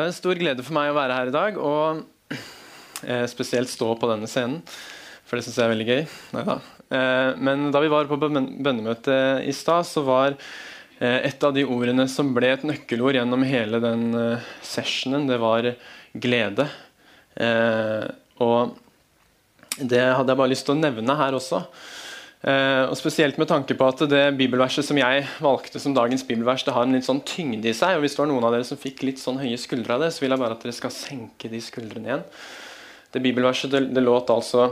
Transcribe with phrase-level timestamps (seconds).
[0.00, 2.30] Det er en stor glede for meg å være her i dag, og
[3.04, 4.62] eh, spesielt stå på denne scenen.
[5.28, 5.98] For det syns jeg er veldig gøy.
[6.40, 11.52] Eh, men da vi var på bøn- bønnemøte i stad, så var eh, et av
[11.52, 15.68] de ordene som ble et nøkkelord gjennom hele den eh, sessionen, det var
[16.16, 16.64] glede.
[18.40, 18.72] Og
[19.84, 21.60] det hadde jeg bare lyst til å nevne her også.
[22.40, 26.64] Eh, og Spesielt med tanke på at det bibelverset som jeg valgte som dagens bibelvers,
[26.64, 27.98] det har en litt sånn tyngde i seg.
[27.98, 30.12] og Hvis det var noen av dere som fikk litt sånn høye skuldre av det,
[30.16, 32.24] så vil jeg bare at dere skal senke de skuldrene igjen.
[33.12, 34.70] Det bibelverset det, det låt altså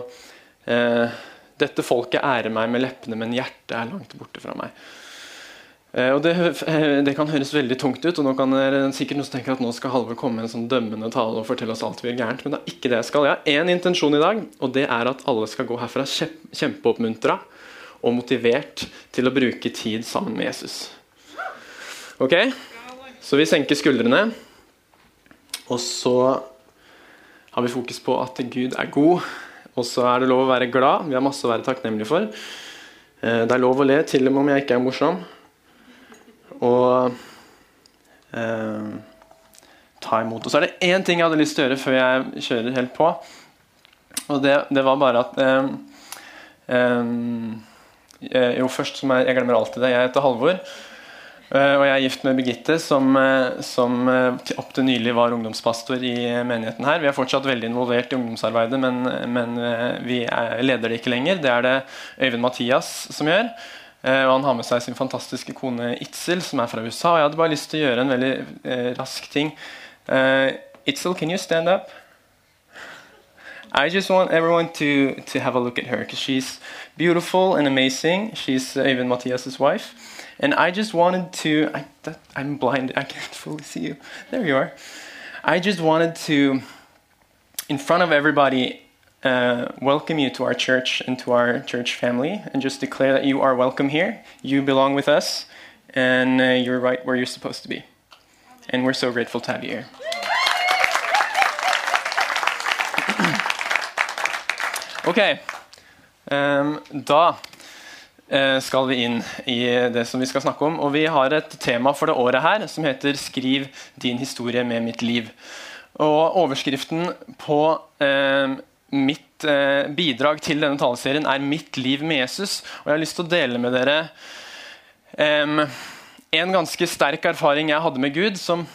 [0.70, 1.19] eh,
[1.59, 4.73] Dette folket ærer meg med leppene, men hjertet er langt borte fra meg.
[5.97, 6.34] Eh, og det,
[7.06, 9.62] det kan høres veldig tungt ut, og nå kan dere sikkert noen som tenker at
[9.65, 12.20] nå skal Halvor komme med en sånn dømmende tale og fortelle oss alt vi gjør
[12.23, 13.28] gærent, men det er ikke det jeg skal.
[13.28, 16.52] Jeg har én intensjon i dag, og det er at alle skal gå herfra kjempe-
[16.61, 17.38] kjempeoppmuntra
[17.98, 18.84] og motivert
[19.16, 20.77] til å bruke tid sammen med Jesus.
[22.23, 22.34] Ok?
[23.25, 24.28] Så vi senker skuldrene.
[25.69, 26.14] Og så
[27.52, 29.27] har vi fokus på at Gud er god.
[29.78, 31.09] Og så er det lov å være glad.
[31.11, 32.28] Vi har masse å være takknemlige for.
[33.20, 35.19] Eh, Det er lov å le, til og med om jeg ikke er morsom.
[36.64, 37.14] Og
[38.34, 38.91] eh,
[40.05, 40.45] ta imot.
[40.47, 42.78] Og så er det én ting jeg hadde lyst til å gjøre før jeg kjører
[42.81, 43.12] helt på.
[44.28, 45.73] Og det, det var bare at eh,
[46.77, 47.17] eh,
[48.19, 49.92] Eh, jo, først som jeg, jeg glemmer alltid det.
[49.92, 50.56] Jeg heter Halvor.
[51.55, 54.09] eh, Og jeg er gift med Birgitte, som, eh, som
[54.59, 56.98] opp til nylig var ungdomspastor i menigheten her.
[56.98, 59.55] Vi er fortsatt veldig involvert i ungdomsarbeidet, men, men
[60.03, 61.39] vi er, leder det ikke lenger.
[61.43, 61.77] Det er det
[62.19, 63.53] Øyvind Mathias som gjør.
[64.09, 67.11] Eh, Og han har med seg sin fantastiske kone Itzel, som er fra USA.
[67.12, 68.33] Og jeg hadde bare lyst til å gjøre en veldig
[68.65, 69.50] eh, rask ting.
[70.09, 70.55] Eh,
[70.89, 71.91] Itzel, can you stand up?
[73.75, 76.59] I just want everyone to, to have a look at her because she's
[76.97, 78.33] beautiful and amazing.
[78.34, 79.95] She's uh, Even Matthias's wife.
[80.41, 83.97] And I just wanted to, I, that, I'm blind, I can't fully see you.
[84.31, 84.72] There you are.
[85.45, 86.62] I just wanted to,
[87.69, 88.81] in front of everybody,
[89.24, 93.25] uh, welcome you to our church and to our church family and just declare that
[93.25, 94.25] you are welcome here.
[94.43, 95.47] You belong with us
[95.94, 97.84] and uh, you're right where you're supposed to be.
[98.70, 99.87] And we're so grateful to have you here.
[105.09, 105.38] Ok,
[106.31, 107.37] Um, da
[108.28, 109.62] eh, skal vi inn i
[109.93, 110.76] det som vi skal snakke om.
[110.81, 113.69] Og vi har et tema for det året her som heter 'Skriv
[114.03, 115.31] din historie med mitt liv'.
[115.94, 118.48] Og overskriften på eh,
[118.94, 122.62] mitt eh, bidrag til denne taleserien er 'Mitt liv med Jesus'.
[122.82, 124.10] Og jeg har lyst til å dele med dere
[125.19, 125.60] em,
[126.32, 128.66] en ganske sterk erfaring jeg hadde med Gud, som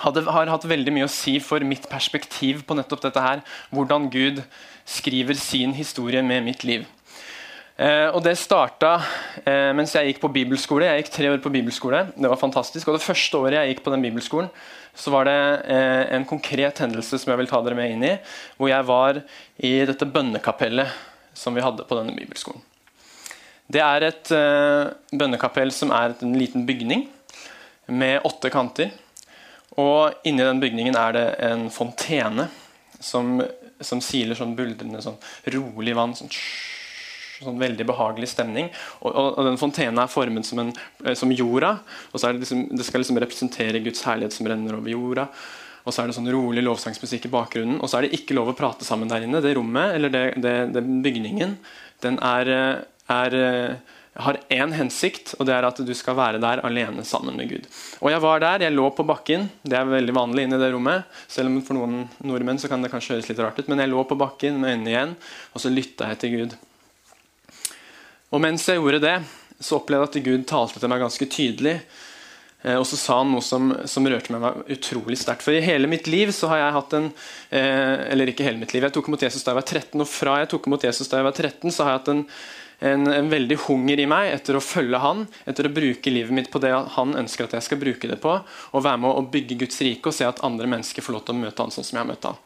[0.00, 3.42] hadde, har hatt veldig mye å si for mitt perspektiv på nettopp dette her.
[3.70, 4.42] Hvordan Gud
[4.84, 6.86] skriver sin historie med mitt liv.
[7.82, 8.92] Eh, og Det starta
[9.42, 10.86] eh, mens jeg gikk på bibelskole.
[10.86, 12.04] Jeg gikk tre år på bibelskole.
[12.14, 12.86] Det var fantastisk.
[12.88, 14.50] Og det første året jeg gikk på den bibelskolen,
[14.94, 15.38] så var det
[15.72, 18.12] eh, en konkret hendelse som jeg vil ta dere med inn i.
[18.58, 19.22] Hvor jeg var
[19.58, 20.94] i dette bønnekapellet
[21.34, 22.62] som vi hadde på denne bibelskolen.
[23.72, 24.28] Det er et
[25.16, 27.06] bønnekapell som er en liten bygning
[27.88, 28.90] med åtte kanter.
[29.80, 32.50] Og inni den bygningen er det en fontene
[33.00, 33.38] som,
[33.80, 35.16] som siler sånn buldrende, sånn
[35.54, 36.12] rolig vann.
[36.18, 36.28] Sånn,
[37.44, 38.70] sånn veldig behagelig stemning.
[39.00, 40.72] Og, og, og den fontenen er formet som, en,
[41.04, 41.74] eh, som jorda.
[42.12, 45.28] og så Det liksom, det skal liksom representere Guds herlighet som renner over jorda.
[45.82, 47.80] Og så er det sånn rolig lovsangsmusikk i bakgrunnen.
[47.82, 49.42] Og så er det ikke lov å prate sammen der inne.
[49.42, 51.56] Det rommet, eller det, det, den bygningen,
[52.04, 56.40] den er, eh, er eh, har én hensikt, og det er at du skal være
[56.42, 57.68] der alene sammen med Gud.
[58.02, 59.48] Og Jeg var der, jeg lå på bakken.
[59.64, 61.08] Det er veldig vanlig inne i det rommet.
[61.28, 63.70] Selv om for noen nordmenn så kan det kanskje høres litt rart ut.
[63.72, 65.16] Men jeg lå på bakken med øynene igjen,
[65.54, 66.58] og så lytta jeg til Gud.
[68.32, 69.18] Og mens jeg gjorde det,
[69.62, 71.76] så opplevde jeg at Gud talte til meg ganske tydelig.
[72.62, 75.44] Eh, Og så sa han noe som, som rørte meg utrolig sterkt.
[75.44, 77.10] For i hele mitt liv så har jeg hatt en
[77.50, 78.86] eh, Eller ikke hele mitt liv.
[78.86, 81.20] Jeg tok imot Jesus da jeg var 13, og fra jeg tok imot Jesus da
[81.20, 82.24] jeg var 13, så har jeg hatt en,
[82.92, 86.50] en, en veldig hunger i meg etter å følge han, etter å bruke livet mitt
[86.50, 88.38] på det han ønsker at jeg skal bruke det på,
[88.72, 91.36] og være med å bygge Guds rike og se at andre mennesker får lov til
[91.36, 92.40] å møte han sånn som jeg har møtt han.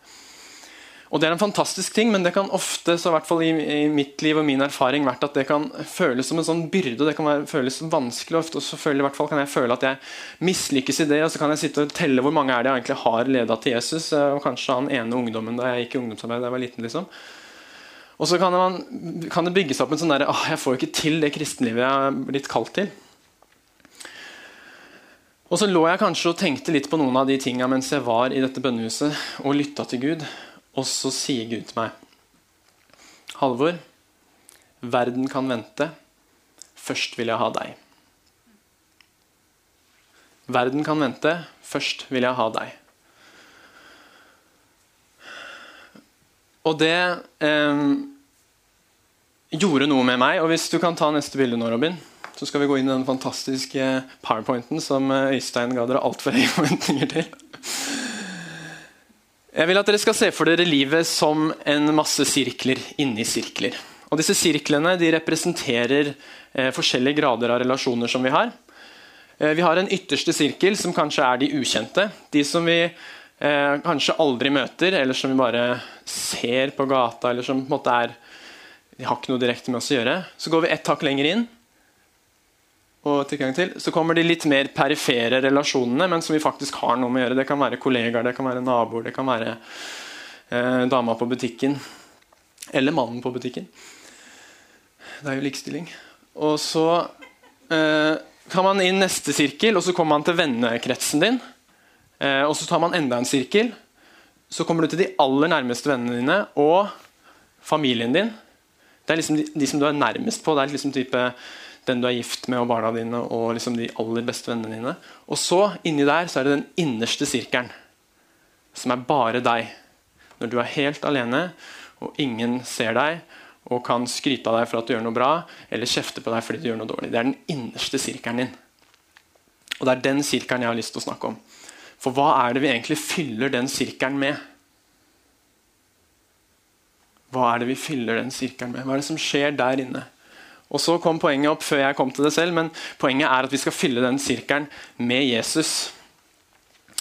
[1.07, 3.51] Og Det er en fantastisk ting, men det kan ofte så i hvert fall i,
[3.55, 6.99] i mitt liv og min erfaring vært at det kan føles som en sånn byrde.
[6.99, 8.35] og Det kan være, føles vanskelig.
[8.35, 10.01] og ofte så føler, i hvert fall kan jeg føle at jeg
[10.49, 11.23] mislykkes i det.
[11.23, 13.57] og Så kan jeg sitte og telle hvor mange er det jeg egentlig har leda
[13.63, 14.13] til Jesus.
[14.13, 16.83] eh, og Kanskje han ene ungdommen da jeg gikk i ungdomsarbeid da jeg var liten.
[16.89, 17.07] liksom.
[18.19, 20.95] Og så kan, man, kan det bygges opp en sånn derre Jeg får jo ikke
[20.97, 22.91] til det kristenlivet jeg er blitt kalt til.
[25.47, 28.03] Og så lå jeg kanskje og tenkte litt på noen av de tinga mens jeg
[28.03, 30.25] var i dette bønnehuset og lytta til Gud.
[30.77, 31.91] Og så sier Gud til meg,
[33.37, 33.79] 'Halvor,
[34.81, 35.91] verden kan vente.
[36.77, 37.77] Først vil jeg ha deg.'
[40.47, 41.33] Verden kan vente.
[41.63, 42.75] Først vil jeg ha deg.
[46.67, 46.95] Og det
[47.43, 47.81] eh,
[49.51, 50.39] gjorde noe med meg.
[50.43, 51.99] Og hvis du kan ta neste bilde nå, Robin,
[52.37, 53.83] så skal vi gå inn i den fantastiske
[54.23, 57.31] powerpointen som eh, Øystein ga dere altfor høye forventninger til.
[59.57, 63.73] Jeg vil at dere skal se for dere livet som en masse sirkler inni sirkler.
[64.11, 68.51] Og Disse sirklene representerer eh, forskjellige grader av relasjoner som vi har.
[69.39, 72.05] Eh, vi har en ytterste sirkel, som kanskje er de ukjente.
[72.37, 75.65] De som vi eh, kanskje aldri møter, eller som vi bare
[76.05, 77.31] ser på gata.
[77.31, 78.13] eller som på en måte er,
[78.97, 80.21] De har ikke noe direkte med oss å gjøre.
[80.37, 81.49] Så går vi ett hakk lenger inn.
[83.07, 86.97] Og tilgang til, Så kommer de litt mer perifere relasjonene, men som vi faktisk har
[86.99, 87.39] noe med å gjøre.
[87.39, 89.53] Det kan være kollegaer, det kan være naboer, det kan være
[90.51, 91.77] eh, dama på butikken.
[92.75, 93.69] Eller mannen på butikken.
[95.21, 95.87] Det er jo likestilling.
[96.43, 96.87] Og så
[97.71, 98.17] eh,
[98.51, 101.39] kan man inn neste sirkel, og så kommer man til vennekretsen din.
[102.19, 103.71] Eh, og så tar man enda en sirkel.
[104.51, 106.91] Så kommer du til de aller nærmeste vennene dine og
[107.63, 108.35] familien din.
[109.07, 110.57] Det er liksom de, de som du er nærmest på.
[110.59, 111.23] Det er liksom type
[111.87, 114.95] den du er gift med og barna dine og liksom de aller beste vennene dine.
[115.31, 117.71] Og så, inni der, så er det den innerste sirkelen,
[118.77, 119.71] som er bare deg.
[120.41, 121.43] Når du er helt alene,
[122.05, 123.23] og ingen ser deg,
[123.73, 125.31] og kan skryte av deg for at du gjør noe bra,
[125.73, 127.11] eller kjefte på deg fordi du gjør noe dårlig.
[127.11, 128.53] Det er den innerste sirkelen din.
[129.79, 131.39] Og det er den sirkelen jeg har lyst til å snakke om.
[131.97, 134.39] For hva er det vi egentlig fyller den sirkelen med?
[137.35, 138.87] Hva er det vi fyller den sirkelen med?
[138.87, 140.05] Hva er det som skjer der inne?
[140.73, 143.53] Og så kom poenget opp før jeg kom til det selv, men poenget er at
[143.53, 144.67] vi skal fylle den sirkelen
[144.99, 145.93] med Jesus.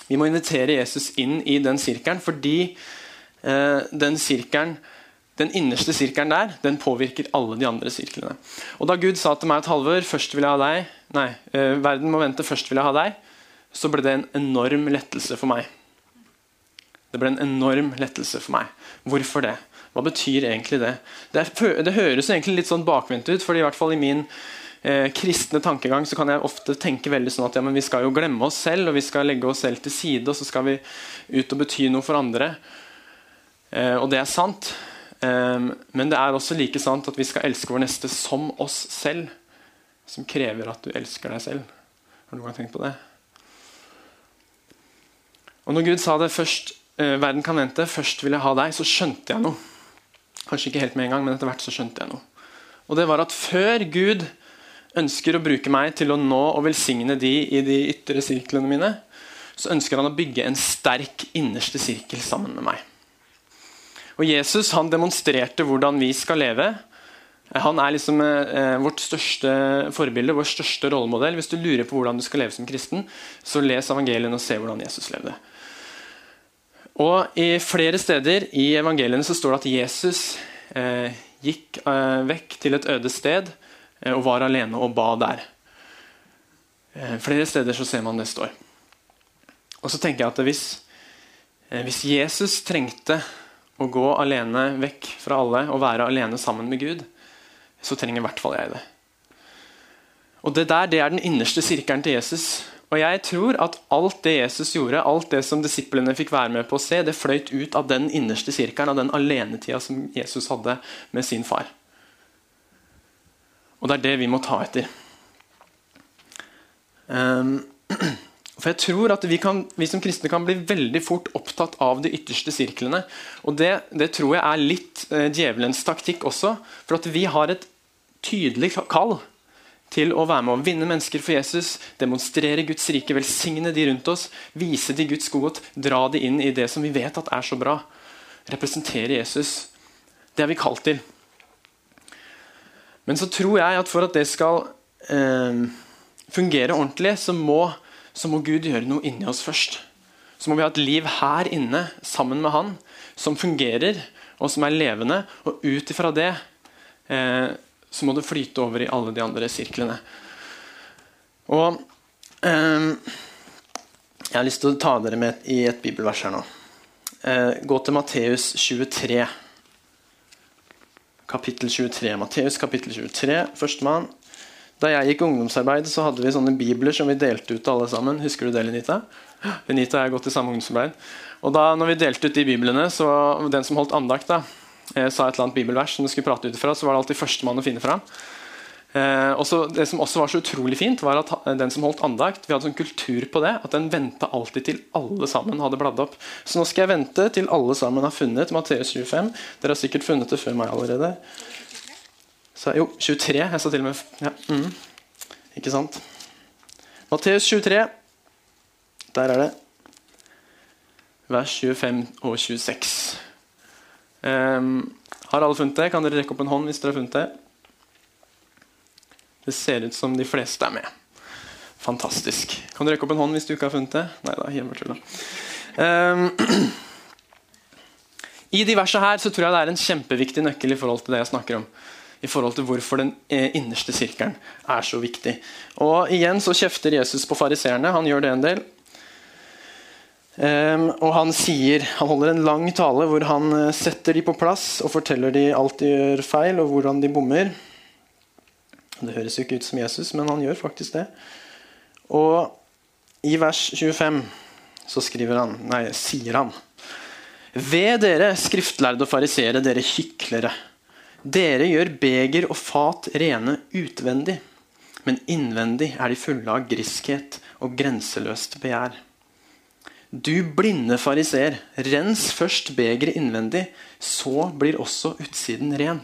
[0.05, 2.75] Vi må invitere Jesus inn i den sirkelen fordi
[3.41, 4.77] eh, den sirkelen
[5.35, 8.37] den innerste sirkelen der den påvirker alle de andre sirklene.
[8.79, 11.75] Og Da Gud sa til meg et halvår først vil jeg ha deg, nei, eh,
[11.83, 13.17] verden må vente, først vil jeg ha deg,
[13.75, 15.67] så ble det en enorm lettelse for meg.
[17.11, 18.71] Det ble en enorm lettelse for meg.
[19.03, 19.57] Hvorfor det?
[19.95, 20.91] Hva betyr egentlig det?
[21.31, 24.25] Det, er, det høres egentlig litt sånn bakvendt ut, fordi i hvert fall i min
[24.83, 28.03] eh, kristne tankegang så kan jeg ofte tenke veldig sånn at ja, men vi skal
[28.03, 30.65] jo glemme oss selv, og vi skal legge oss selv til side, og så skal
[30.67, 30.73] vi
[31.39, 32.57] ut og bety noe for andre.
[33.71, 34.73] Eh, og det er sant.
[35.23, 38.75] Eh, men det er også like sant at vi skal elske vår neste som oss
[38.93, 39.31] selv.
[40.11, 41.77] Som krever at du elsker deg selv.
[42.27, 42.91] Har du noen gang tenkt på det?
[45.65, 48.75] Og når Gud sa det først, eh, verden kan vente, først vil jeg ha deg,
[48.75, 49.55] så skjønte jeg noe.
[50.49, 52.21] Kanskje ikke helt med en gang, men etter hvert så skjønte jeg noe.
[52.85, 54.25] Og det var at før Gud
[54.95, 58.91] ønsker å bruke meg til å nå og velsigne de i de ytre sirklene mine,
[59.55, 62.83] så ønsker han å bygge en sterk innerste sirkel sammen med meg.
[64.15, 66.69] Og Jesus han demonstrerte hvordan vi skal leve.
[67.55, 69.51] Han er liksom eh, vårt største
[69.95, 71.35] forbilde, vår største rollemodell.
[71.39, 73.03] Hvis du lurer på hvordan du skal leve som kristen,
[73.43, 75.35] så les evangeliene og se hvordan Jesus levde.
[76.95, 80.21] Og I flere steder i evangeliene så står det at Jesus
[80.75, 81.11] eh,
[81.43, 85.43] gikk eh, vekk til et øde sted eh, og var alene og ba der.
[86.95, 88.53] Eh, flere steder så ser man det står.
[89.83, 90.63] Og så tenker jeg at hvis,
[91.69, 93.19] eh, hvis Jesus trengte
[93.75, 97.03] å gå alene vekk fra alle og være alene sammen med Gud,
[97.83, 98.85] så trenger i hvert fall jeg det.
[100.45, 102.63] Og Det der det er den innerste sirkelen til Jesus.
[102.95, 106.67] Og jeg tror at alt det Jesus gjorde, alt det som disiplene fikk være med
[106.69, 110.47] på å se, det fløyt ut av den innerste sirkelen, av den alenetida som Jesus
[110.47, 110.77] hadde
[111.11, 111.67] med sin far.
[113.83, 114.87] Og det er det vi må ta etter.
[117.11, 117.59] Um,
[118.55, 121.99] For jeg tror at vi, kan, vi, som kristne kan bli veldig fort opptatt av
[122.05, 123.01] de ytterste sirklene.
[123.43, 126.53] Og det, det tror jeg er litt eh, djevelens taktikk også.
[126.87, 127.67] For at vi har et
[128.23, 129.17] tydelig kall
[129.95, 134.11] til å være med å vinne mennesker for Jesus, demonstrere Guds rike, velsigne de rundt
[134.11, 137.45] oss, vise de Guds godhet, dra de inn i det som vi vet at er
[137.45, 137.79] så bra.
[138.51, 139.71] Representere Jesus.
[140.35, 140.99] Det er vi kalt til.
[143.05, 144.65] Men så tror jeg at for at det skal
[145.09, 145.65] eh,
[146.33, 147.69] fungere ordentlig, så må
[148.15, 149.81] så må Gud gjøre noe inni oss først.
[150.39, 152.71] Så må vi ha et liv her inne sammen med Han
[153.19, 153.99] som fungerer
[154.39, 155.21] og som er levende.
[155.43, 156.31] Og ut ifra det
[157.11, 157.51] eh,
[157.95, 159.95] så må det flyte over i alle de andre sirklene.
[161.55, 161.77] Og
[162.43, 162.89] eh,
[164.25, 166.41] Jeg har lyst til å ta dere med i et bibelvers her nå.
[167.23, 169.21] Eh, gå til Matteus 23.
[171.31, 172.11] Kapittel 23.
[172.19, 174.09] Matteus kapittel 23, førstemann.
[174.83, 178.19] Da jeg gikk ungdomsarbeid, så hadde vi sånne bibler som vi delte ut alle sammen.
[178.25, 178.99] Husker du det, Lenita?
[179.69, 180.99] Lenita og jeg har gått i samme ungdomsarbeid.
[181.47, 183.07] Og da når vi delte ut de biblene, så
[183.53, 184.43] den som holdt andakt, da,
[184.93, 187.03] eh, sa et eller annet bibelvers som du skulle prate ut ifra, så var det
[187.03, 188.03] alltid førstemann å finne fram.
[188.95, 192.45] Eh, også, det som også var så utrolig fint, var at den som holdt andakt,
[192.47, 195.99] vi hadde sånn kultur på det, at den venta alltid til alle sammen hadde bladd
[196.05, 196.15] opp.
[196.47, 199.33] Så nå skal jeg vente til alle sammen har funnet Matteus 25.
[199.59, 201.11] Dere har sikkert funnet det før meg allerede.
[202.55, 203.43] Så, jo, 23.
[203.43, 204.69] Jeg sa til og med ja, mm.
[205.59, 205.99] Ikke sant?
[207.11, 207.83] Matteus 23.
[209.15, 209.51] Der er det.
[211.27, 213.34] Vers 25 og 26.
[214.25, 214.93] Um,
[215.29, 215.91] har alle funnet det?
[215.93, 217.25] Kan dere rekke opp en hånd hvis dere har funnet det?
[219.45, 220.87] Det ser ut som de fleste er med.
[221.85, 222.55] Fantastisk.
[222.73, 224.05] Kan du rekke opp en hånd hvis du ikke har funnet det?
[224.25, 224.97] Nei da, hjemmetulla.
[225.77, 226.31] Um,
[228.57, 231.13] I de versene her så tror jeg det er en kjempeviktig nøkkel i forhold til
[231.13, 231.67] det jeg snakker om.
[232.25, 234.33] I forhold til hvorfor den eh, innerste sirkelen
[234.71, 235.35] er så viktig.
[235.85, 237.93] Og Igjen så kjefter Jesus på fariseerne.
[237.93, 238.63] Han gjør det en del.
[240.35, 244.33] Um, og han sier, han holder en lang tale hvor han eh, setter de på
[244.35, 247.53] plass og forteller de alt de gjør feil, og hvordan de bommer.
[248.99, 251.05] Det høres jo ikke ut som Jesus, men han gjør faktisk det.
[252.11, 252.51] Og
[253.25, 254.19] i vers 25
[254.85, 256.51] så skriver han, nei, sier han
[257.55, 260.51] Ved dere skriftlærde og fariseere, dere hyklere.
[261.23, 264.35] Dere gjør beger og fat rene utvendig,
[265.07, 268.99] men innvendig er de fulle av griskhet og grenseløst begjær.
[270.15, 271.57] Du blinde fariseer,
[271.91, 273.65] rens først begeret innvendig,
[273.99, 275.99] så blir også utsiden ren.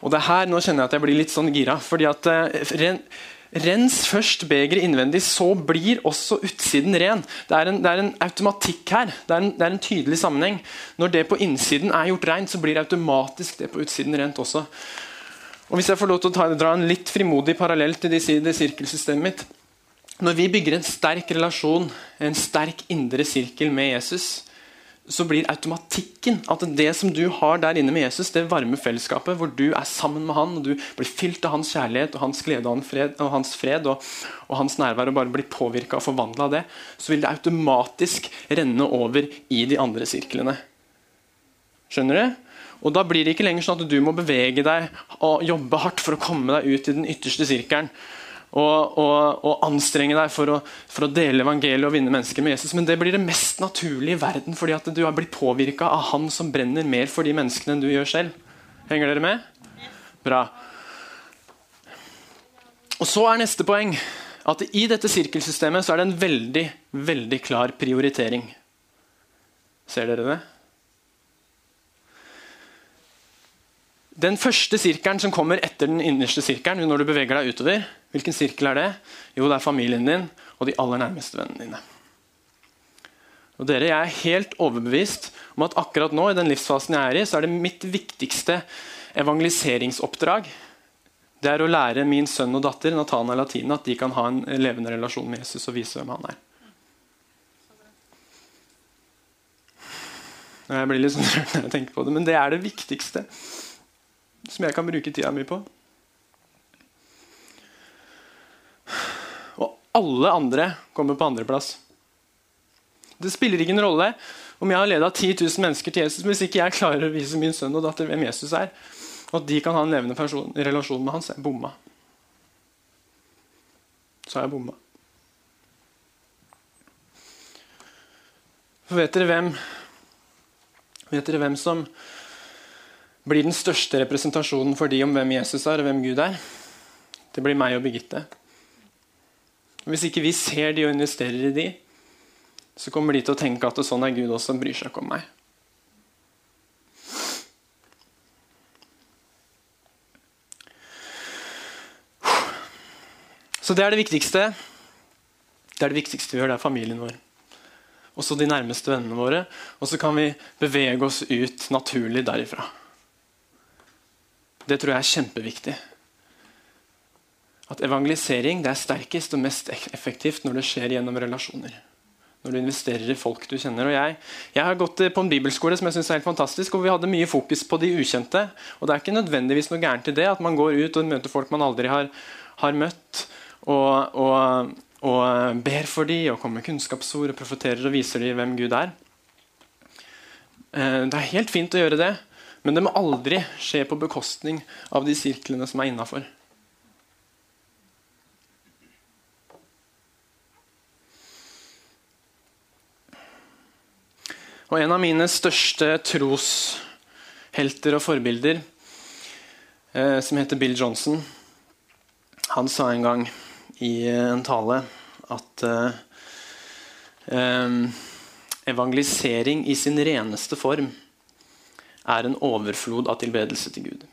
[0.00, 1.76] Og det her, Nå kjenner jeg at jeg blir litt sånn gira.
[1.76, 2.48] fordi at uh,
[2.80, 3.02] ren,
[3.50, 7.24] Rens først begeret innvendig, så blir også utsiden ren.
[7.50, 9.10] Det er en, det er en automatikk her.
[9.26, 10.60] Det er en, det er en, tydelig sammenheng.
[10.96, 14.38] Når det på innsiden er gjort rent, så blir det automatisk det på utsiden rent
[14.38, 14.62] også.
[15.68, 18.22] Og Hvis jeg får lov til å ta, dra en litt frimodig parallell til det,
[18.22, 19.44] sirkelsystemet mitt
[20.20, 21.86] Når vi bygger en sterk relasjon,
[22.20, 24.42] en sterk indre sirkel med Jesus,
[25.10, 29.38] så blir automatikken at det som du har der inne med Jesus, det varme fellesskapet
[29.40, 32.44] hvor du er sammen med han, og du blir fylt av hans kjærlighet og hans
[32.46, 34.04] glede og fred og, hans, fred, og,
[34.46, 36.62] og hans nærvær og bare blir påvirka og forvandla av det,
[37.00, 40.58] så vil det automatisk renne over i de andre sirklene.
[41.90, 42.38] Skjønner du?
[42.84, 44.92] Og Da blir det ikke lenger sånn at du må bevege deg
[45.24, 47.90] og jobbe hardt for å komme deg ut i den ytterste sirkelen
[48.50, 50.56] og, og, anstrenge deg for å,
[50.90, 52.74] for å, dele evangeliet og vinne mennesker med Jesus.
[52.74, 56.08] Men det blir det mest naturlige i verden, fordi at du har blitt påvirka av
[56.10, 58.48] han som brenner mer for de menneskene enn du gjør selv.
[58.90, 59.44] Henger dere med?
[60.26, 60.44] Bra.
[63.00, 63.94] Og Så er neste poeng
[64.50, 66.64] at i dette sirkelsystemet så er det en veldig,
[67.06, 68.42] veldig klar prioritering.
[69.90, 70.40] Ser dere det?
[74.10, 78.34] Den første sirkelen som kommer etter den innerste sirkelen, når du beveger deg utover, hvilken
[78.34, 78.88] sirkel er det?
[79.38, 80.26] Jo, det er familien din
[80.58, 81.82] og de aller nærmeste vennene dine.
[83.60, 87.20] Og dere, Jeg er helt overbevist om at akkurat nå i den livsfasen jeg er
[87.20, 88.62] i, så er det mitt viktigste
[89.20, 90.48] evangeliseringsoppdrag
[91.40, 94.42] det er å lære min sønn og datter Natana Latina, at de kan ha en
[94.60, 96.38] levende relasjon med Jesus og vise hvem han er.
[100.70, 103.24] Jeg blir litt sånn når jeg tenker på det, men det er det viktigste
[104.48, 105.60] som jeg kan bruke tida mi på.
[109.60, 111.74] Og alle andre kommer på andreplass.
[113.20, 114.12] Det spiller ingen rolle
[114.60, 117.38] om jeg har leda 10 000 mennesker til Jesus hvis ikke jeg klarer å vise
[117.40, 118.72] min sønn og datter hvem Jesus er,
[119.30, 121.72] og at de kan ha en levende person, relasjon med han, så jeg bomma.
[124.26, 124.76] Så har jeg bomma.
[128.90, 129.52] For vet dere hvem
[131.10, 131.80] Vet dere hvem som
[133.30, 136.38] blir den største representasjonen for de om hvem Jesus er og hvem Gud er.
[137.30, 138.24] Det blir meg og Birgitte.
[139.86, 141.66] Hvis ikke vi ser de og investerer i de,
[142.76, 145.12] så kommer de til å tenke at sånn er Gud også, bryr seg ikke om
[145.14, 145.28] meg.
[153.60, 154.48] Så det er det viktigste.
[155.76, 157.14] Det er det viktigste vi gjør, det er familien vår.
[158.18, 159.44] Også de nærmeste vennene våre.
[159.78, 162.66] Og så kan vi bevege oss ut naturlig derifra.
[164.68, 165.76] Det tror jeg er kjempeviktig.
[167.70, 171.72] At evangelisering er sterkest og mest effektivt når det skjer gjennom relasjoner.
[172.40, 173.86] Når du investerer i folk du kjenner.
[173.86, 174.16] Og jeg,
[174.56, 177.10] jeg har gått på en bibelskole som jeg synes er helt fantastisk, og vi hadde
[177.10, 178.46] mye fokus på de ukjente.
[178.80, 181.32] Og Det er ikke nødvendigvis noe gærent i det, at man går ut og møter
[181.32, 182.08] folk man aldri har,
[182.64, 183.26] har møtt.
[183.68, 184.72] Og, og,
[185.04, 188.74] og, ber for dem og kommer med kunnskapsord og profeterer og viser dem hvem Gud
[188.74, 188.96] er.
[190.72, 192.14] Eh, det er helt fint å gjøre det,
[192.62, 194.60] men det må aldri skje på bekostning
[194.92, 196.26] av de sirklene som er innafor.
[204.70, 208.60] Og En av mine største troshelter og forbilder,
[209.92, 211.18] eh, som heter Bill Johnson
[212.54, 213.24] Han sa en gang
[213.82, 214.84] i en tale
[215.30, 215.90] at eh,
[217.34, 217.92] um,
[218.66, 220.90] evangelisering i sin reneste form
[222.08, 224.04] er en overflod av tilbedelse til Gud.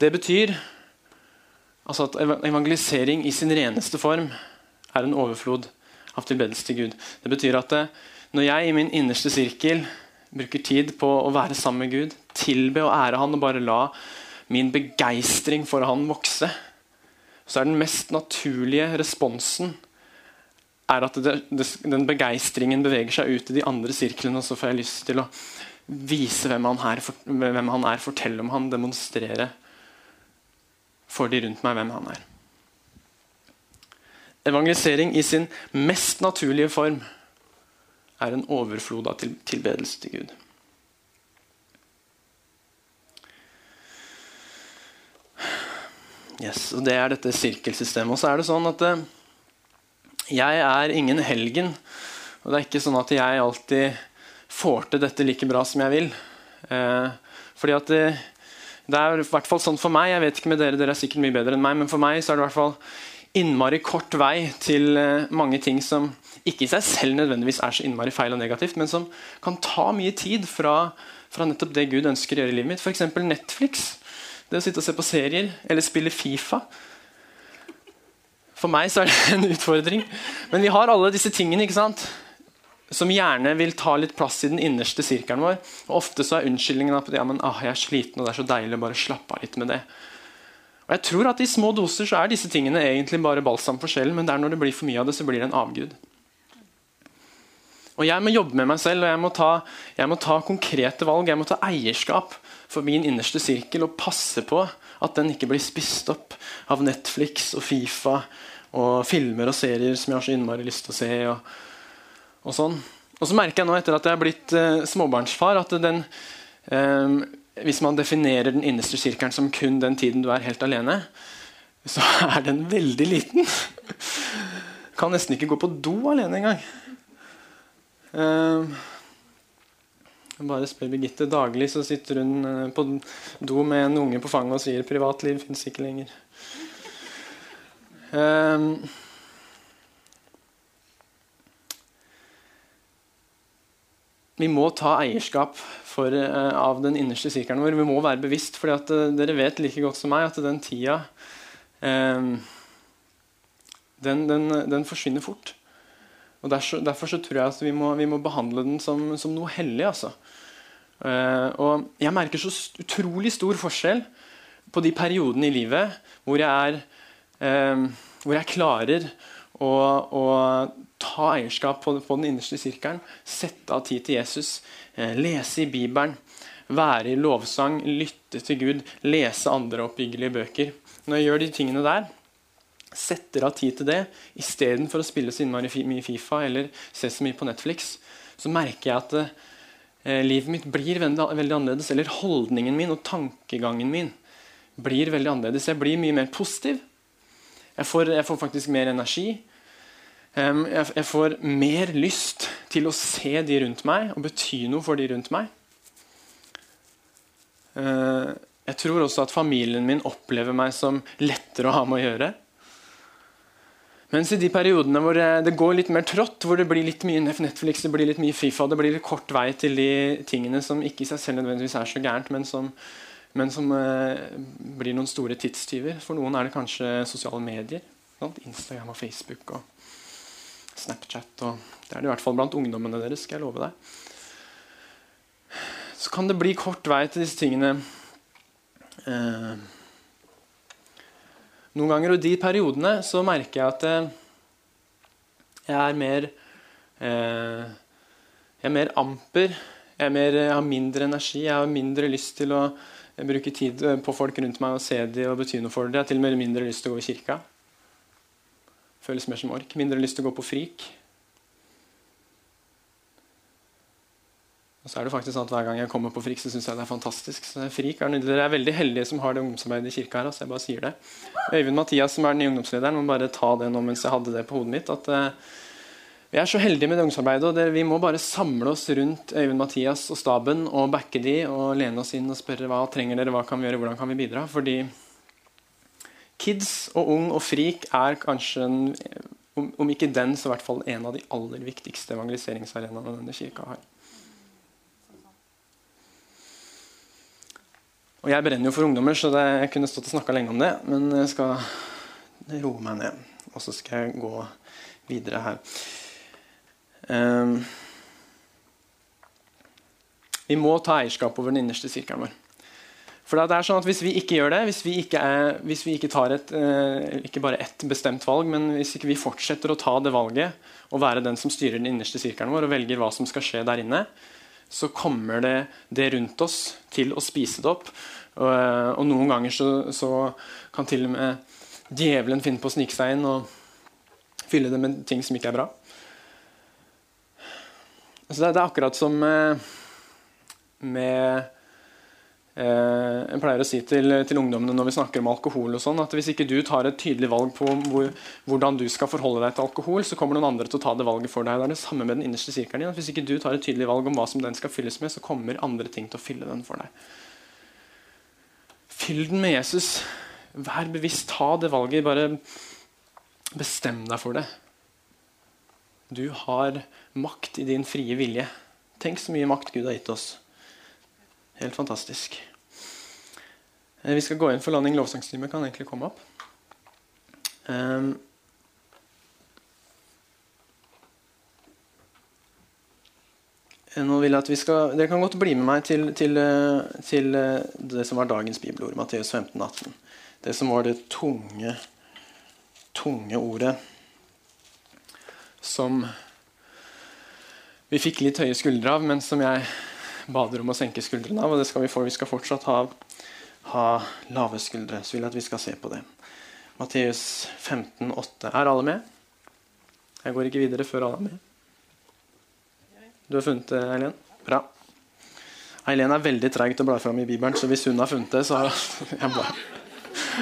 [0.00, 0.54] Det betyr
[1.86, 4.28] altså at evangelisering i sin reneste form
[4.92, 5.68] er en overflod
[6.18, 6.96] av tilbedelse til Gud.
[7.22, 7.92] Det betyr at eh,
[8.32, 9.84] når jeg i min innerste sirkel
[10.32, 13.80] bruker tid på å være sammen med Gud, tilbe og ære Han og bare la
[14.52, 16.48] min begeistring for Han vokse,
[17.46, 19.74] så er den mest naturlige responsen
[20.92, 24.56] er at det, det, den begeistringen beveger seg ut i de andre sirklene, og så
[24.58, 25.28] får jeg lyst til å
[25.86, 29.50] vise hvem han, er, hvem han er, fortelle om han, demonstrere
[31.12, 32.22] for de rundt meg hvem han er.
[34.48, 37.02] Evangelisering i sin mest naturlige form
[38.22, 40.32] er en overflod av tilbedelse til Gud.
[46.42, 48.16] Yes, og Det er dette sirkelsystemet.
[48.16, 49.02] Og så er det sånn at eh,
[50.32, 51.70] jeg er ingen helgen.
[52.42, 54.00] Og det er ikke sånn at jeg alltid
[54.52, 56.10] får til dette like bra som jeg vil.
[56.68, 57.08] Eh,
[57.58, 58.28] fordi at det, eh,
[58.92, 60.10] det er i hvert fall sånn for meg.
[60.10, 62.20] Jeg vet ikke med dere, dere er sikkert mye bedre enn meg, men for meg
[62.20, 62.76] så er det i hvert fall
[63.38, 66.10] innmari kort vei til eh, mange ting som
[66.44, 69.06] ikke i seg selv nødvendigvis er så innmari feil og negativt, men som
[69.44, 70.92] kan ta mye tid fra,
[71.32, 72.82] fra nettopp det Gud ønsker å gjøre i livet mitt.
[72.82, 73.04] F.eks.
[73.22, 73.86] Netflix.
[74.50, 76.60] Det å sitte og se på serier eller spille Fifa.
[78.58, 80.04] For meg så er det en utfordring.
[80.52, 82.04] Men vi har alle disse tingene ikke sant?
[82.92, 85.58] Som gjerne vil ta litt plass i den innerste sirkelen vår.
[85.88, 88.40] Og Ofte så er unnskyldningen at ja, men, ah, jeg er sliten og det er
[88.42, 89.80] så deilig å bare slappe av litt med det.
[90.86, 93.90] Og jeg tror at I små doser så er disse tingene egentlig bare balsam for
[93.90, 95.60] sjelen, men det er når det blir for mye av det, så blir det en
[95.62, 95.94] avgud.
[98.00, 99.50] Og Jeg må jobbe med meg selv og jeg må, ta,
[99.98, 101.28] jeg må ta konkrete valg.
[101.28, 102.32] Jeg må ta eierskap
[102.72, 106.34] for min innerste sirkel og passe på at den ikke blir spist opp
[106.72, 108.16] av Netflix og Fifa
[108.80, 111.10] og filmer og serier som jeg har så innmari lyst til å se.
[111.34, 111.52] Og,
[112.42, 112.76] og sånn.
[113.20, 116.02] Og så merker jeg nå etter at jeg er blitt eh, småbarnsfar, at den,
[116.74, 117.18] eh,
[117.62, 121.02] hvis man definerer den innerste sirkelen som kun den tiden du er helt alene,
[121.86, 123.46] så er den veldig liten.
[124.98, 126.64] Kan nesten ikke gå på do alene engang.
[130.42, 131.28] Jeg bare spør Birgitte.
[131.30, 132.82] Daglig så sitter hun uh, på
[133.46, 136.10] do med en unge på fanget og sier 'privatliv fins ikke lenger'.
[138.12, 138.82] Uh,
[144.40, 147.76] vi må ta eierskap for, uh, av den innerste sirkelen vår.
[147.78, 148.56] Vi må være bevisst.
[148.60, 151.02] For dere vet like godt som meg at den tida
[154.02, 155.54] den, den, den forsvinner fort.
[156.42, 159.50] Og derfor, derfor tror jeg at vi må, vi må behandle den som, som noe
[159.54, 159.86] hellig.
[159.86, 160.10] Altså.
[161.02, 162.50] Uh, og jeg merker så
[162.82, 164.02] utrolig stor forskjell
[164.72, 166.78] på de periodene i livet hvor jeg, er,
[167.42, 167.86] uh,
[168.22, 169.08] hvor jeg klarer
[169.58, 170.22] å, å,
[171.02, 174.60] ta eierskap på, på, den innerste sirkelen, sette av tid til Jesus,
[174.96, 176.16] uh, lese i Bibelen,
[176.72, 180.74] være i lovsang, lytte til Gud, lese andre oppbyggelige bøker.
[181.04, 182.10] Når jeg gjør de tingene der,
[182.92, 184.00] setter av tid til det
[184.38, 187.96] istedenfor å spille så innmari mye Fifa eller se så mye på Netflix,
[188.36, 191.90] så merker jeg at eh, livet mitt blir veldig, veldig, annerledes.
[191.94, 194.10] Eller holdningen min og tankegangen min
[194.82, 195.68] blir veldig annerledes.
[195.70, 196.80] Jeg blir mye mer positiv.
[197.76, 199.26] Jeg får, jeg får faktisk mer energi.
[200.32, 205.10] Jeg, får mer lyst til å se de rundt meg og bety noe for de
[205.10, 205.50] rundt meg.
[207.76, 208.32] Uh,
[208.68, 212.30] jeg tror også at familien min opplever meg som lettere å ha med å gjøre.
[214.12, 217.22] Mens i de periodene hvor det går litt mer trått, hvor det blir litt mye
[217.24, 219.92] Netflix, det blir litt mye Fifa, det blir litt kort vei til de
[220.28, 222.68] tingene som ikke i seg selv nødvendigvis er så gærent, men som,
[223.40, 224.20] men som eh,
[224.76, 225.96] blir noen store tidstyver.
[226.04, 227.80] For noen er det kanskje sosiale medier.
[228.20, 228.36] Sant?
[228.44, 229.64] Instagram og Facebook og
[230.82, 231.44] Snapchat.
[231.46, 233.92] Og det er det i hvert fall blant ungdommene deres, skal jeg love deg.
[236.02, 237.76] Så kan det bli kort vei til disse tingene.
[239.06, 239.52] Eh,
[241.78, 242.16] noen ganger.
[242.16, 244.10] Og de periodene så merker jeg at eh,
[245.68, 246.26] jeg er mer
[246.98, 247.70] eh,
[248.62, 249.54] Jeg er mer amper.
[249.98, 251.44] Jeg, er mer, jeg, har mindre energi.
[251.46, 252.64] Jeg har mindre lyst til å
[253.22, 255.96] bruke tid eh, på folk rundt meg og se dem og bety noe for dem.
[255.96, 257.38] Jeg har til og med mindre lyst til å gå i kirka.
[259.02, 259.76] Føles mer som ork.
[259.78, 260.84] Mindre lyst til å gå på frik.
[264.82, 266.66] Og så er det faktisk sånn at Hver gang jeg kommer på FRIK, så syns
[266.66, 267.46] jeg det er fantastisk.
[267.46, 270.30] Så FRIK er Dere er veldig heldige som har det ungdomsarbeidet i kirka her.
[270.30, 270.92] Altså jeg bare sier det.
[271.54, 274.34] Øyvind Mathias, som er den nye ungdomslederen, må bare ta det nå mens jeg hadde
[274.34, 274.90] det på hodet mitt.
[274.90, 275.52] at uh,
[276.32, 279.36] Vi er så heldige med det ungdomsarbeidet, og det, vi må bare samle oss rundt
[279.36, 283.22] Øyvind Mathias og staben og backe de og lene oss inn og spørre hva trenger
[283.22, 284.48] dere, hva kan vi gjøre, hvordan kan vi bidra?
[284.50, 284.80] Fordi
[286.42, 288.78] Kids og ung og frik er kanskje en,
[289.54, 293.68] om, ikke den, så i hvert fall en av de aller viktigste evangeliseringsarenaene denne kirka
[293.70, 293.82] har.
[298.22, 300.60] Og Jeg brenner jo for ungdommer, så det, jeg kunne stått og snakka lenge om
[300.62, 300.72] det.
[300.86, 301.56] Men jeg skal
[302.62, 304.34] roe meg ned, og så skal jeg gå
[305.10, 305.58] videre her.
[307.10, 307.56] Um,
[310.46, 312.38] vi må ta eierskap over den innerste sirkelen vår.
[313.32, 315.86] For det er sånn at Hvis vi ikke gjør det, hvis vi ikke, er, hvis
[315.86, 319.72] vi ikke tar et, eh, ikke bare ett bestemt valg, men hvis ikke vi fortsetter
[319.72, 320.52] å ta det valget
[320.92, 323.62] og være den som styrer den innerste sirkelen vår og velger hva som skal skje
[323.64, 324.02] der inne,
[324.68, 325.54] så kommer det,
[325.88, 326.58] det rundt oss
[326.92, 327.88] til å spise det opp.
[328.36, 330.10] Og, eh, og noen ganger så, så,
[330.76, 331.56] kan til og med
[331.88, 333.48] djevelen finne på å snike seg inn og
[334.44, 335.66] fylle det med ting som ikke er bra.
[338.28, 339.72] Så det, det er akkurat som med,
[340.84, 341.61] med Eh,
[342.52, 346.12] jeg pleier å si til, til, ungdommene når vi snakker om alkohol og sånn, at
[346.12, 348.10] hvis ikke du tar et tydelig valg på hvor,
[348.44, 351.06] hvordan du skal forholde deg til alkohol, så kommer noen andre til å ta det
[351.08, 351.62] valget for deg.
[351.62, 352.96] Det er det samme med den innerste sirkelen din.
[352.98, 355.24] Hvis ikke du tar et tydelig valg om hva som den skal fylles med, så
[355.24, 356.92] kommer andre ting til å fylle den for deg.
[358.92, 360.02] Fyll den med Jesus.
[360.52, 361.32] Vær bevisst.
[361.32, 362.04] Ta det valget.
[362.04, 362.28] Bare
[363.56, 364.44] bestem deg for det.
[366.12, 366.82] Du har
[367.16, 368.44] makt i din frie vilje.
[369.00, 370.26] Tenk så mye makt Gud har gitt oss.
[371.60, 372.42] Helt fantastisk.
[374.02, 375.48] Eh, vi skal gå inn for landing lovsangstime.
[375.48, 376.20] Kan egentlig komme opp.
[377.66, 378.14] Um,
[383.92, 387.00] nå vil jeg at vi skal, Dere kan godt bli med meg til, til, eh,
[387.06, 387.30] til
[387.92, 389.94] det som var dagens bibelord, Matteus 15, 18.
[390.42, 391.76] Det som var det tunge,
[392.96, 393.76] tunge ordet
[395.62, 396.02] som
[397.92, 399.62] vi fikk litt høye skuldre av, men som jeg
[400.26, 401.54] bader om å senke skuldrene av.
[401.54, 402.04] Og det skal vi få.
[402.06, 402.78] Vi skal fortsatt ha,
[403.74, 403.86] ha
[404.34, 405.02] lave skuldre.
[405.02, 406.02] Så vil jeg at vi skal se på det.
[406.78, 407.22] Matteus
[407.58, 408.50] 15, 8.
[408.52, 409.10] Er alle med?
[410.22, 411.36] Jeg går ikke videre før alle er med.
[413.28, 414.16] Du har funnet det, Eileen?
[414.46, 414.58] Bra.
[415.88, 418.34] Eileen er veldig treig til å bla fram i Bibelen, så hvis hun har funnet
[418.34, 418.60] det, så
[419.22, 419.54] jeg bare,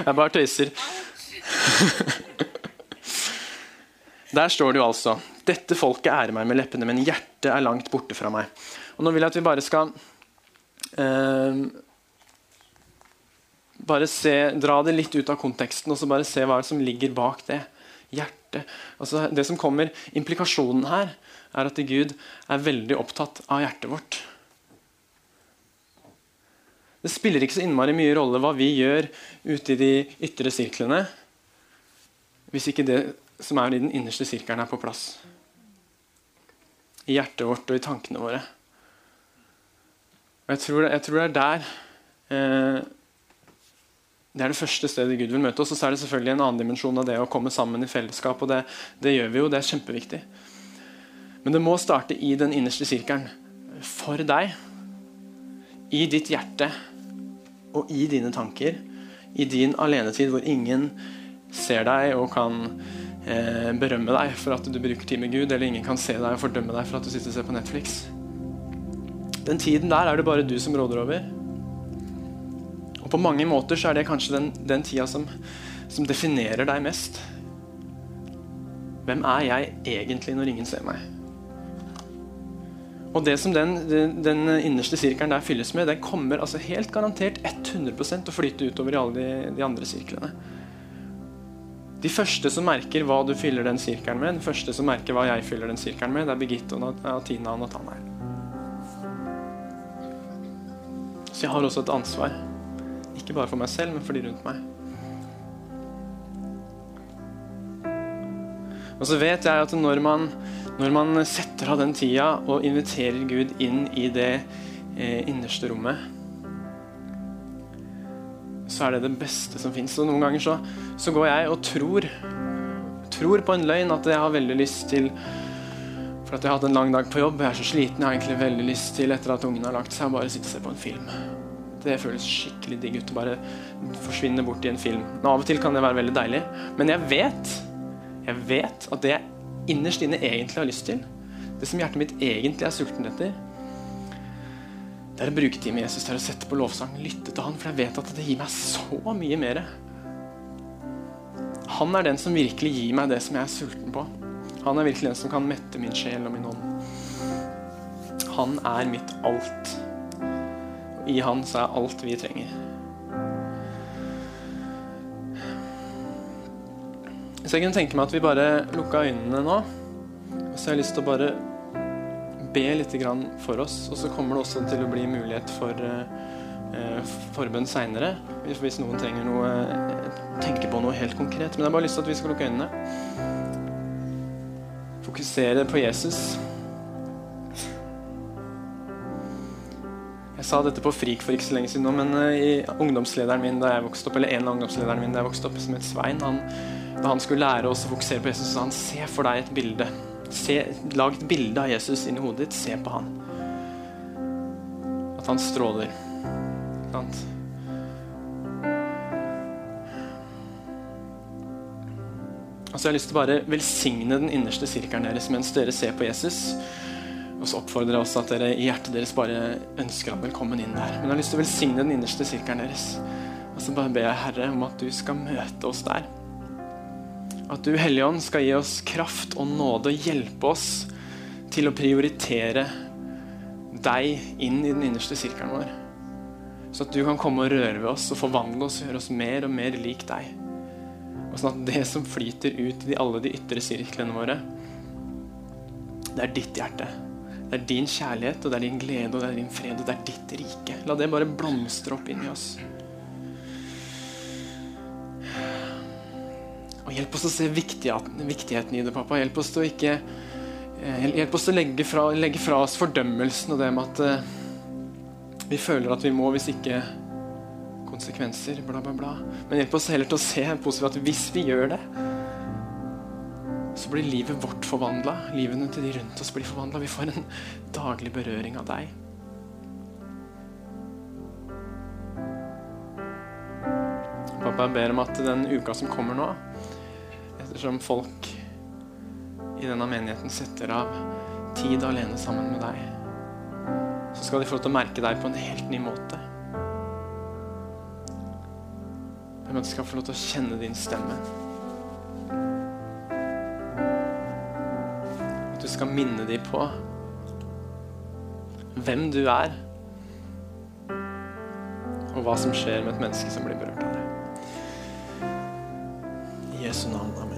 [0.04, 0.72] jeg bare tøyser.
[4.30, 5.16] Der står det jo altså
[5.46, 8.46] Dette folket ærer meg med leppene, men hjertet er langt borte fra meg.
[9.00, 9.90] Og Nå vil jeg at vi bare skal
[11.00, 11.60] eh,
[13.88, 17.14] bare se, Dra det litt ut av konteksten og så bare se hva som ligger
[17.16, 17.62] bak det.
[18.12, 18.68] Hjertet.
[19.00, 21.14] Altså det som kommer, Implikasjonen her
[21.56, 24.20] er at Gud er veldig opptatt av hjertet vårt.
[27.00, 29.08] Det spiller ikke så innmari mye rolle hva vi gjør
[29.48, 29.92] ute i de
[30.28, 31.06] ytre sirklene,
[32.52, 33.00] hvis ikke det
[33.40, 35.14] som er i den innerste sirkelen, er på plass.
[37.08, 38.42] I hjertet vårt og i tankene våre.
[40.50, 41.66] Og jeg tror, jeg tror det er der
[42.34, 42.78] eh,
[44.34, 45.70] Det er det første stedet Gud vil møte oss.
[45.70, 48.42] Og så er det selvfølgelig en annen dimensjon av det å komme sammen i fellesskap.
[48.42, 48.64] Og det,
[48.98, 49.46] det gjør vi jo.
[49.46, 50.20] Det er kjempeviktig.
[51.44, 53.30] Men det må starte i den innerste sirkelen.
[53.86, 54.50] For deg.
[55.94, 56.66] I ditt hjerte
[57.70, 58.82] og i dine tanker.
[59.38, 60.90] I din alenetid hvor ingen
[61.54, 62.64] ser deg og kan
[63.22, 66.32] eh, berømme deg for at du bruker tid med Gud, eller ingen kan se deg
[66.34, 68.02] og fordømme deg for at du sitter og ser på Netflix.
[69.46, 71.28] Den tiden der er det bare du som råder over.
[73.00, 75.26] Og på mange måter så er det kanskje den, den tida som,
[75.88, 77.20] som definerer deg mest.
[79.08, 81.00] Hvem er jeg egentlig når ingen ser meg?
[83.10, 83.74] Og det som den,
[84.22, 88.68] den, innerste sirkelen der fylles med, den kommer altså helt garantert 100 til å flyte
[88.70, 90.30] utover i alle de, de, andre sirklene.
[92.00, 95.26] De første som merker hva du fyller den sirkelen med, de første som merker hva
[95.32, 98.09] jeg fyller den sirkelen med, det er Birgitte og Tina og Nathanael.
[101.40, 102.34] Så jeg har også et ansvar.
[103.16, 104.58] Ikke bare for meg selv, men for de rundt meg.
[109.00, 110.26] Og så vet jeg at når man,
[110.76, 115.96] når man setter av den tida og inviterer Gud inn i det eh, innerste rommet,
[118.68, 119.96] så er det det beste som fins.
[119.96, 120.58] Og noen ganger så,
[121.00, 122.10] så, går jeg og tror,
[123.16, 125.08] tror på en løgn at jeg har veldig lyst til
[126.30, 127.40] for at jeg har hatt en lang dag på jobb.
[127.42, 127.98] Jeg er så sliten.
[127.98, 130.46] Jeg har egentlig veldig lyst til etter at ungen har lagt seg, å bare sitte
[130.46, 131.08] og se på en film.
[131.82, 133.34] Det føles skikkelig digg ut å bare
[134.04, 135.02] forsvinne bort i en film.
[135.24, 136.42] Nå, av og til kan det være veldig deilig,
[136.78, 137.54] men jeg vet,
[138.28, 141.02] jeg vet at det jeg innerst inne egentlig har lyst til,
[141.58, 143.34] det som hjertet mitt egentlig er sulten etter,
[145.16, 147.48] det er å bruke tid med Jesus, det er å sette på lovsang, lytte til
[147.48, 149.64] han, for jeg vet at det gir meg så mye mer.
[151.80, 154.06] Han er den som virkelig gir meg det som jeg er sulten på.
[154.64, 156.62] Han er virkelig den som kan mette min sjel og min ånd.
[158.36, 159.76] Han er mitt alt.
[161.08, 162.52] I han så er alt vi trenger.
[167.40, 169.56] Så jeg kunne tenke meg at vi bare lukka øynene nå.
[170.38, 171.32] Og så har jeg lyst til å bare
[172.54, 172.94] be litt
[173.42, 173.88] for oss.
[173.90, 177.02] Og så kommer det også til å bli mulighet for uh,
[177.34, 178.12] forbønn seinere.
[178.46, 179.50] Hvis noen trenger noe
[180.44, 181.56] tenker på noe helt konkret.
[181.56, 183.29] Men jeg har bare lyst til at vi skal lukke øynene.
[185.10, 186.38] Fokusere på Jesus.
[190.36, 193.58] Jeg sa dette på Frik for ikke så lenge siden nå, men i ungdomslederen min
[193.58, 195.88] da jeg vokste opp, eller en av ungdomslederne mine da jeg vokste opp, som het
[195.88, 196.38] Svein, han,
[197.00, 199.52] da han skulle lære oss å fokusere på Jesus, sa han se for deg et
[199.58, 199.90] bilde.
[200.30, 200.60] Se,
[200.94, 202.60] lag et bilde av Jesus inni hodet ditt.
[202.60, 203.10] Se på han.
[205.18, 205.90] At han stråler.
[206.94, 207.24] Sant?
[212.70, 215.74] Og så har jeg lyst til å bare velsigne den innerste sirkelen deres mens dere
[215.74, 216.52] ser på Jesus.
[217.40, 219.40] Og så oppfordrer jeg også at dere i hjertet deres bare
[219.80, 220.98] ønsker ham velkommen inn der.
[221.00, 222.84] Men jeg har lyst til å velsigne den innerste sirkelen deres.
[223.56, 226.06] Og så bare ber jeg Herre om at du skal møte oss der.
[227.50, 230.68] At du, Hellige Ånd, skal gi oss kraft og nåde og hjelpe oss
[231.50, 232.68] til å prioritere
[233.82, 235.72] deg inn i den innerste sirkelen vår.
[236.70, 239.10] Så at du kan komme og røre ved oss og forvandle oss og gjøre oss
[239.10, 240.39] mer og mer lik deg.
[241.30, 244.36] Og sånn at det som flyter ut i alle de ytre sirklene våre,
[246.10, 246.88] det er ditt hjerte.
[247.50, 249.86] Det er din kjærlighet, og det er din glede, og det er din fred, og
[249.86, 250.76] det er ditt rike.
[250.86, 252.52] La det bare blomstre opp inni oss.
[256.90, 259.20] Og hjelp oss å se viktigheten i det, pappa.
[259.20, 263.54] Hjelp oss til å ikke eh, Hjelp oss å legge fra, legge fra oss fordømmelsen
[263.54, 266.80] og det med at uh, vi føler at vi må hvis ikke
[268.00, 269.16] konsekvenser, bla, bla, bla.
[269.48, 271.80] Men hjelp oss heller til å se positivt at hvis vi gjør det,
[273.76, 275.12] så blir livet vårt forvandla.
[275.36, 276.80] Livene til de rundt oss blir forvandla.
[276.80, 277.26] Vi får en
[277.76, 278.88] daglig berøring av deg.
[284.40, 286.30] Pappa, jeg ber om at den uka som kommer nå,
[287.44, 288.30] ettersom folk
[289.60, 290.96] i denne menigheten setter av
[291.60, 292.80] tid alene sammen med deg,
[294.16, 296.29] så skal de få lov til å merke deg på en helt ny måte.
[299.50, 301.16] Men de skal få lov til å kjenne din stemme.
[305.50, 306.60] At du skal minne dem på
[308.86, 309.50] hvem du er,
[312.14, 314.06] og hva som skjer med et menneske som blir berørt av det.
[316.54, 317.29] I Jesu navn.